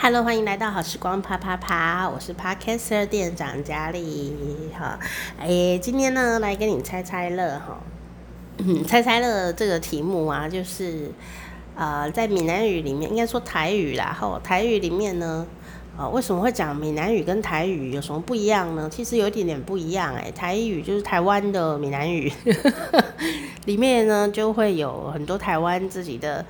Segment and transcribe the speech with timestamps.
[0.00, 4.32] Hello，欢迎来到好时光啪啪啪，我是 Podcaster 店长佳丽
[4.72, 4.96] 哈。
[5.40, 7.80] 哎，今天呢来跟你猜猜乐哈。
[8.86, 11.10] 猜猜乐这个题目啊，就是
[11.74, 14.40] 呃在闽南语里面，应该说台语啦哈。
[14.42, 15.44] 台语里面呢，
[15.98, 18.88] 呃为什么会讲闽南语跟台语有什么不一样呢？
[18.88, 20.30] 其实有一点点不一样哎。
[20.30, 22.32] 台语就是台湾的闽南语，
[23.66, 26.46] 里面呢就会有很多台湾自己的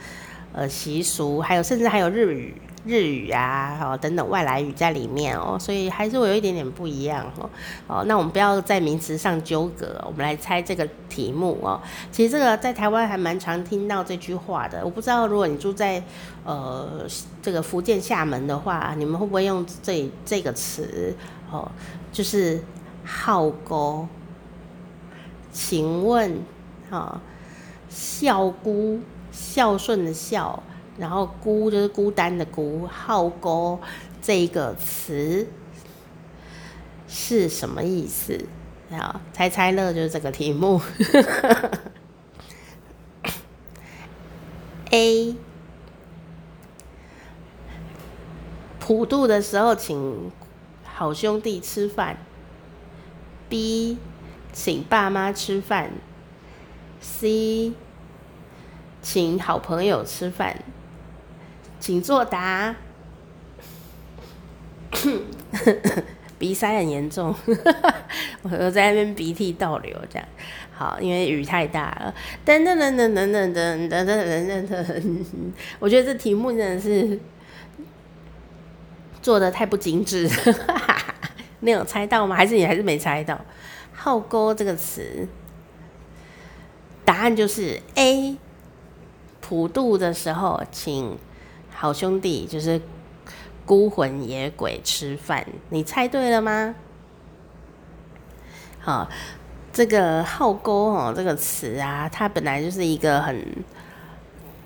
[0.53, 2.55] 呃习俗，还有甚至还有日语。
[2.85, 7.51] 日语啊，哦等等外来语在里面哦，所以还是会有一点点不一样哦。
[7.87, 11.81] 哦，那我们不要在名词上纠葛，我们来猜这个题目哦。
[12.13, 16.03] 其实这个在台湾还蛮常听到这句话的，我不知道如果你住在
[16.45, 17.05] 呃
[17.43, 21.15] 这个福建厦门的话，你们会不会用这这个词
[21.51, 21.71] 哦？
[22.13, 22.63] 就是
[23.05, 24.07] 孝姑，
[25.53, 26.39] 请问
[26.91, 27.21] 啊，
[27.89, 29.01] 孝姑
[29.33, 30.63] 孝顺的孝。
[30.99, 33.79] 然后孤就是孤单的孤，孝姑
[34.21, 35.47] 这个词
[37.07, 38.45] 是什么意思？
[38.91, 40.81] 好，猜猜乐就是这个题目。
[44.91, 45.37] A
[48.81, 50.33] 普渡的时候请
[50.83, 52.17] 好兄弟吃饭。
[53.49, 53.99] B
[54.53, 55.93] 请爸妈吃饭。
[57.01, 57.73] C
[59.03, 60.65] 请好朋友吃饭。
[61.81, 62.75] 请作答。
[66.39, 67.35] 鼻塞很严重，
[68.43, 70.29] 我在那边鼻涕倒流，这样
[70.73, 72.15] 好，因为雨太大了。
[72.45, 77.19] 等等等等等等等等等等等，我觉得这题目真的是
[79.21, 80.31] 做的太不精致。
[81.61, 82.37] 你有猜到吗？
[82.37, 83.41] 还是你还是没猜到？
[84.01, 85.27] 孝姑这个词，
[87.05, 88.37] 答案就是 A。
[89.41, 91.19] 普渡的时候，请。
[91.81, 92.81] 好兄弟就是
[93.65, 96.75] 孤魂野鬼吃饭，你猜对了吗？
[98.81, 99.09] 好，
[99.73, 103.47] 这个孝姑哦，这个词啊，它本来就是一个很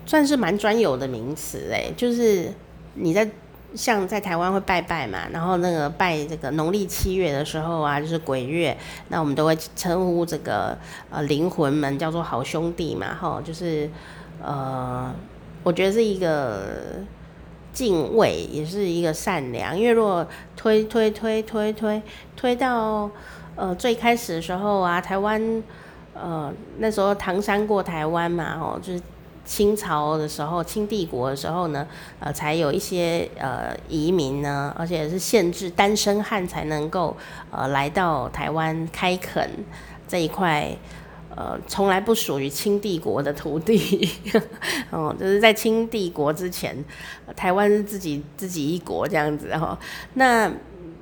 [0.07, 2.51] 算是蛮专有的名词诶，就是
[2.95, 3.29] 你在
[3.75, 8.75] 像在台湾会拜拜嘛，然后那个拜这个农历七月的时候啊，就是鬼月，
[9.09, 10.75] 那我们都会称呼这个
[11.11, 13.87] 呃灵魂们叫做好兄弟嘛，哈，就是
[14.41, 15.13] 呃。
[15.63, 16.61] 我觉得是一个
[17.71, 19.77] 敬畏，也是一个善良。
[19.77, 22.01] 因为如果推推推推推
[22.35, 23.09] 推到
[23.55, 25.63] 呃最开始的时候啊，台湾
[26.13, 29.01] 呃那时候唐山过台湾嘛，哦，就是
[29.45, 31.87] 清朝的时候，清帝国的时候呢，
[32.19, 37.15] 呃，才有一些呃移民呢，而且是限制单身汉才能够
[37.51, 39.49] 呃来到台湾开垦
[40.07, 40.75] 这一块。
[41.35, 44.07] 呃，从来不属于清帝国的土地，
[44.91, 46.77] 哦，就是在清帝国之前，
[47.35, 49.75] 台湾是自己自己一国这样子哈。
[50.13, 50.51] 那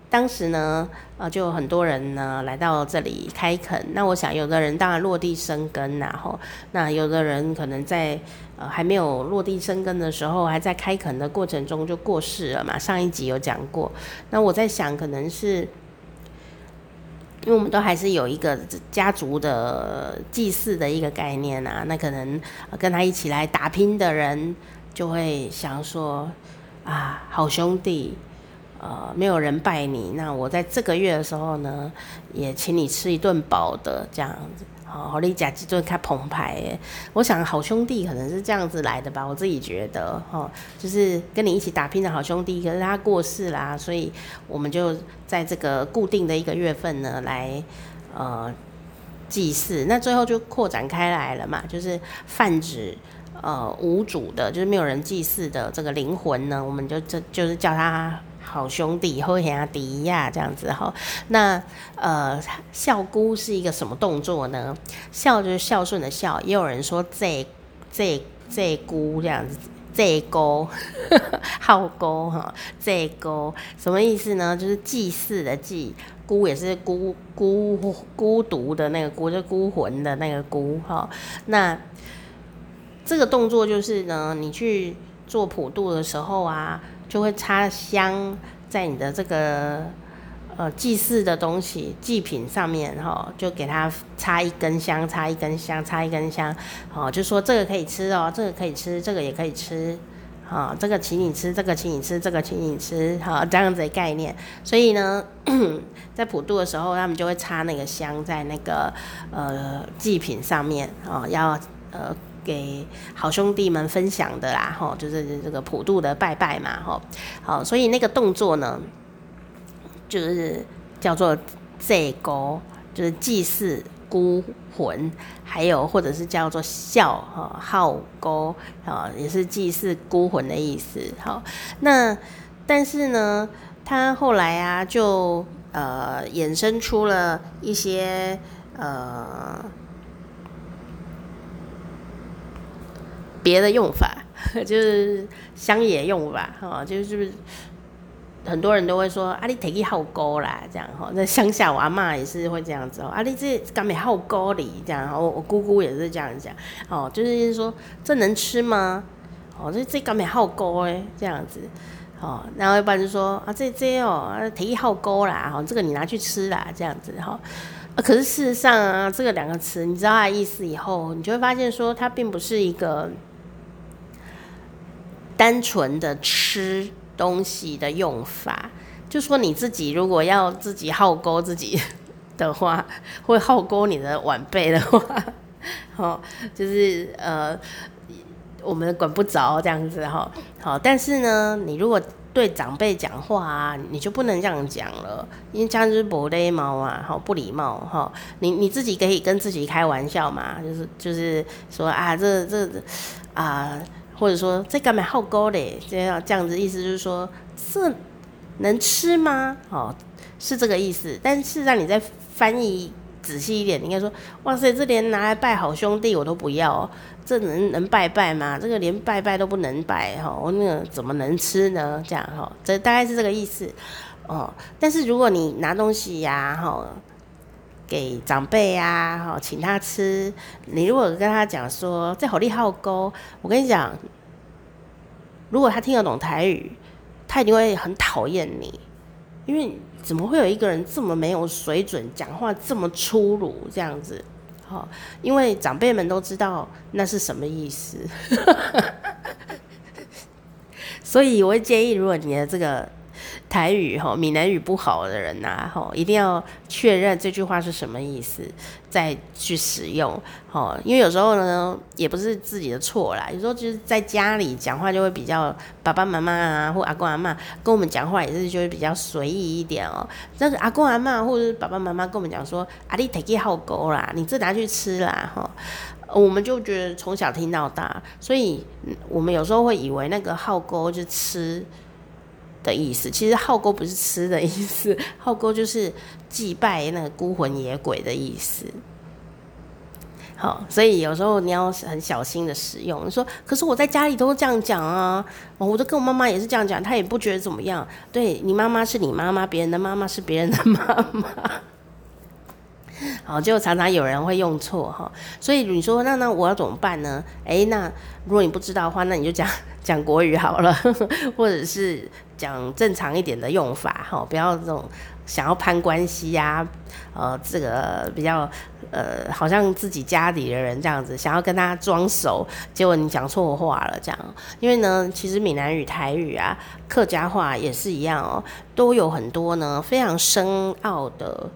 [0.09, 0.87] 当时呢，
[1.17, 3.85] 呃，就很多人呢来到这里开垦。
[3.93, 6.39] 那我想，有的人当然落地生根，然后
[6.71, 8.17] 那有的人可能在
[8.57, 12.79] 呃还没有落地生根的时候，还在开垦的过程中就过世了嘛。
[12.79, 13.91] 上一集有讲过。
[14.29, 15.67] 那我在想，可能是。
[17.45, 18.57] 因为我们都还是有一个
[18.91, 22.39] 家族的祭祀的一个概念啊，那可能
[22.77, 24.55] 跟他一起来打拼的人
[24.93, 26.29] 就会想说
[26.83, 28.15] 啊，好兄弟，
[28.81, 31.91] 呃，没有人拜你，那我在这个月的时候呢，
[32.33, 34.65] 也请你吃一顿饱的这样子。
[34.83, 36.79] 好，利甲几顿开澎湃耶。
[37.13, 40.49] 我想好兄弟可能是这样子来的吧，我自己觉得，哈，
[40.79, 44.11] 就是跟你一起打拼的好兄弟，可是他过世啦，所以
[44.47, 47.63] 我们就在这个固定的一个月份呢，来
[48.17, 48.51] 呃
[49.29, 49.85] 祭祀。
[49.87, 52.97] 那最后就扩展开来了嘛，就是泛指
[53.41, 58.19] 呃无主的，就是没有人祭祀的这个灵魂呢，我们就这就是叫他。
[58.43, 60.93] 好兄弟，好兄弟呀，这样子哈。
[61.29, 61.61] 那
[61.95, 62.41] 呃，
[62.73, 64.75] 孝姑是一个什么动作呢？
[65.11, 67.45] 孝就是孝顺的孝，也有人说这
[67.91, 69.57] 这这姑这样子，
[69.93, 70.67] 这姑
[71.61, 74.57] 好姑哈，这姑什么意思呢？
[74.57, 75.95] 就是祭祀的祭，
[76.25, 81.09] 孤也是孤孤孤独的那个孤，就孤魂的那个孤哈。
[81.45, 81.79] 那
[83.05, 86.81] 这个动作就是呢，你去做普渡的时候啊。
[87.11, 88.37] 就会插香
[88.69, 89.83] 在你的这个
[90.55, 96.55] 呃祭祀的东西祭品上面哈，就给它插一根香，插一根香，插一根香，
[96.95, 99.99] 哦，就说这个可以吃哦，这个可以吃，这个也可以吃，
[100.47, 104.33] 好，这个请你吃，这个请你吃，这个请你吃，好，这样子的概念。
[104.63, 105.21] 所以呢，
[106.15, 108.93] 在普渡的时候，他们就会插那个香在那个
[109.31, 111.59] 呃祭品上面啊，要
[111.91, 117.01] 呃给好兄弟们分享的啦，吼，就是这个普渡的拜拜嘛，吼，
[117.43, 118.79] 好，所以那个动作呢，
[120.09, 120.65] 就是
[120.99, 121.37] 叫做
[121.79, 122.59] 祭勾，
[122.93, 124.43] 就是祭祀孤
[124.75, 125.11] 魂，
[125.43, 128.55] 还有或者是叫做孝哈号勾
[128.85, 131.43] 啊，也是祭祀孤魂的意思，好，
[131.81, 132.17] 那
[132.65, 133.47] 但是呢，
[133.85, 138.39] 他后来啊，就呃衍生出了一些
[138.77, 139.63] 呃。
[143.43, 144.09] 别的用法
[144.65, 147.31] 就是乡野用法哈，就是
[148.43, 151.11] 很多人都会说啊，你提起号孤啦，这样哈。
[151.13, 156.51] 那乡下我阿嬷也是会这样子哦，啊，你这敢没号孤哩这样，我我姑姑也是这样讲
[156.89, 157.71] 哦，就是说
[158.03, 159.03] 这能吃吗？
[159.59, 161.59] 哦，这这敢没号孤哎，这样子
[162.19, 167.39] 哦，然后一般就说啊，这这哦，提起号孤啦，哈，这个你拿去吃啦，这样子哈。
[167.95, 173.11] 啊，可是事实上啊，这个两个词你知道它意思以后，你就会发现说它并不是一个。
[175.41, 178.69] 单纯的吃东西的用法，
[179.09, 181.81] 就说你自己如果要自己号勾自己
[182.37, 182.85] 的话，
[183.25, 185.25] 会号勾你的晚辈的话，
[185.97, 186.21] 哦，
[186.53, 187.59] 就是呃，
[188.61, 190.31] 我们管不着这样子哈。
[190.59, 191.99] 好，但是呢，你如果
[192.31, 198.11] 对长辈讲话啊，你就不能这样讲了，因为这样就是不礼貌啊，好不礼貌哈。
[198.41, 202.69] 你你自己可以跟自己开玩笑嘛，就是就是说啊，这这
[203.33, 203.81] 啊。
[204.21, 205.79] 或者说这干嘛号孤嘞？
[205.89, 207.27] 这样这样子意思就是说，
[207.73, 207.91] 这
[208.59, 209.57] 能吃吗？
[209.71, 209.95] 哦，
[210.37, 211.19] 是这个意思。
[211.23, 211.99] 但是让你再
[212.35, 214.11] 翻译仔细一点，你应该说，
[214.43, 216.87] 哇塞，这连拿来拜好兄弟我都不要，
[217.25, 218.59] 这能能拜拜吗？
[218.61, 222.03] 这个连拜拜都不能拜哈，我那个怎么能吃呢？
[222.07, 223.67] 这样哈，这大概是这个意思
[224.27, 224.53] 哦。
[224.79, 226.85] 但是如果你拿东西呀，哈，
[227.91, 230.33] 给长辈啊，哈，请他吃，
[230.67, 233.11] 你如果跟他讲说这好利好沟，
[233.41, 233.91] 我跟你讲。
[235.49, 236.71] 如果他听得懂台语，
[237.27, 238.79] 他一定会很讨厌你，
[239.45, 244.23] 因为怎么会有一个人这么没有水准，讲话这么粗鲁这样子？
[244.65, 244.87] 好，
[245.21, 247.97] 因为长辈们都知道那是什么意思，
[251.03, 252.87] 所以我会建议，如果你的这个。
[253.51, 258.41] 台语哈，闽南语不好的人呐，哈，一定要确认这句话是什么意思，
[258.89, 260.17] 再去使用，
[260.49, 265.53] 哈，因为有时候呢，也不是自己的错啦，有时候就是在家里讲话就会比较
[265.83, 270.07] 爸爸妈妈啊，或阿公阿妈跟我们讲话也是就会比较随意一点哦。
[270.37, 275.51] 但是阿公阿妈或者是爸爸妈妈跟我们讲说，阿你提起号孤啦，你这拿去吃啦，哈，
[276.07, 278.65] 我们就觉得从小听到大，所以
[279.09, 281.65] 我们有时候会以为那个号孤就吃。
[282.63, 285.91] 的意思，其实号孤不是吃的意思， 号孤就是
[286.29, 288.65] 祭拜那个孤魂野鬼的意思。
[290.35, 293.05] 好，所以有时候你要很小心的使用。
[293.05, 295.23] 你说，可是我在家里都这样讲啊，
[295.59, 297.87] 我都跟我妈妈也是这样讲，她也不觉得怎么样。
[298.11, 301.29] 对，你妈妈是你妈妈，别人的妈妈是别人的妈妈。
[303.23, 307.23] 好，就常常有人会用错哈，所以你说那那我要怎么办呢？
[307.45, 307.91] 诶，那
[308.25, 309.47] 如果你不知道的话，那你就讲
[309.83, 310.73] 讲国语好了，
[311.37, 312.09] 或者是
[312.41, 314.83] 讲正常一点的用法哈，不要这种
[315.25, 316.65] 想要攀关系呀，
[317.13, 318.49] 呃，这个比较
[318.89, 324.19] 呃，好像自己家里的人这样子，想要跟他装熟，结果你讲错话了这样。
[324.59, 326.57] 因为呢，其实闽南语、台语啊、
[326.87, 331.49] 客家话也是一样哦，都有很多呢非常深奥的。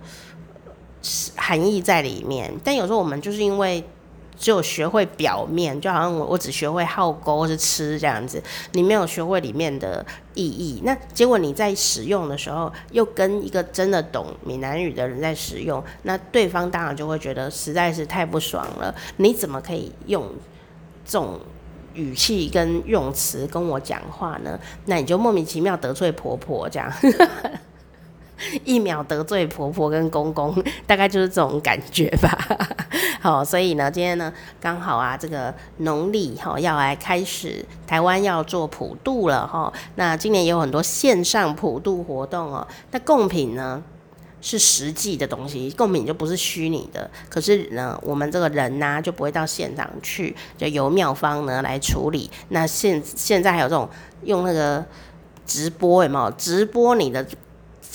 [1.36, 3.88] 含义在里面，但有时候我们就是因为
[4.38, 8.42] 只有学会表面，就好像我我只学会号孤是吃这样子，
[8.74, 10.82] 你没有学会里面的意义。
[10.84, 18.94] 那结果你在使用的时候，又跟一个真的懂闽南语的人在使用，那对方当然就会觉得实在是太不爽了。
[19.18, 20.24] 你怎么可以用
[21.06, 21.40] 这种
[21.94, 24.60] 语气跟用词跟我讲话呢？
[24.86, 26.92] 那你就莫名其妙得罪婆婆这样。
[28.66, 30.54] 一秒得罪婆婆跟公公，
[30.86, 32.38] 大概就是这种感觉吧。
[33.26, 39.74] 好，所以呢，今天呢刚好啊，这个农历哈要来开始，台湾要做普渡了哈。
[39.96, 42.68] 那今年有很多线上普渡活动哦。
[42.92, 43.82] 那贡品呢
[44.42, 47.10] 是实际的东西，贡品就不是虚拟的。
[47.28, 52.30] 可是呢，我们这个人呢就不会到现场去，就由庙方呢来处理。
[52.50, 53.90] 那现现在还有这种
[54.26, 54.86] 用那个
[55.48, 56.30] 直播有没有？
[56.38, 57.26] 直播你的。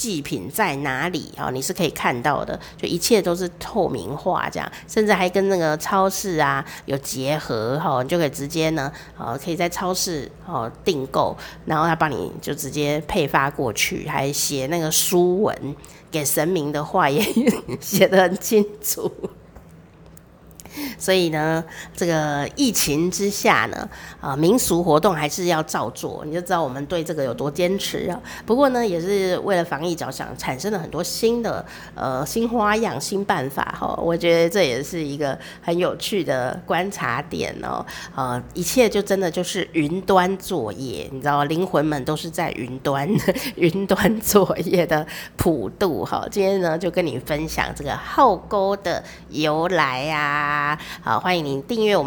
[0.01, 1.51] 祭品在哪里啊？
[1.51, 15.75] 你是可以看到的，就一切都是透明化，这样，甚至还跟那个超市啊有结合哈，你就可以直接呢，呃，可以在超市哦订购，然后他帮你就直接配发过去，还写那个书文，
[16.09, 17.21] 给神明的话也
[17.79, 19.11] 写得很清楚。
[21.01, 21.63] 所以呢，
[21.95, 23.89] 这个疫情之下呢，
[24.21, 28.21] 啊，民俗活动还是要照做，你就知道我们对这个有多坚持啊。
[28.45, 31.65] 不过呢，也是为了防疫着想，产生了很多新的
[31.95, 33.97] 呃新花样、新办法哈。
[33.99, 37.83] 我觉得这也是一个很有趣的观察点哦。
[38.15, 43.09] 呃，一切就真的就是云端作业，你知道，灵魂们都是在云端
[43.57, 45.03] 云端作业的
[45.35, 46.27] 普渡哈。
[46.29, 50.77] 今天呢，就跟你分享这个号沟的由来呀。
[50.99, 51.99] 好，欢迎您订阅我们。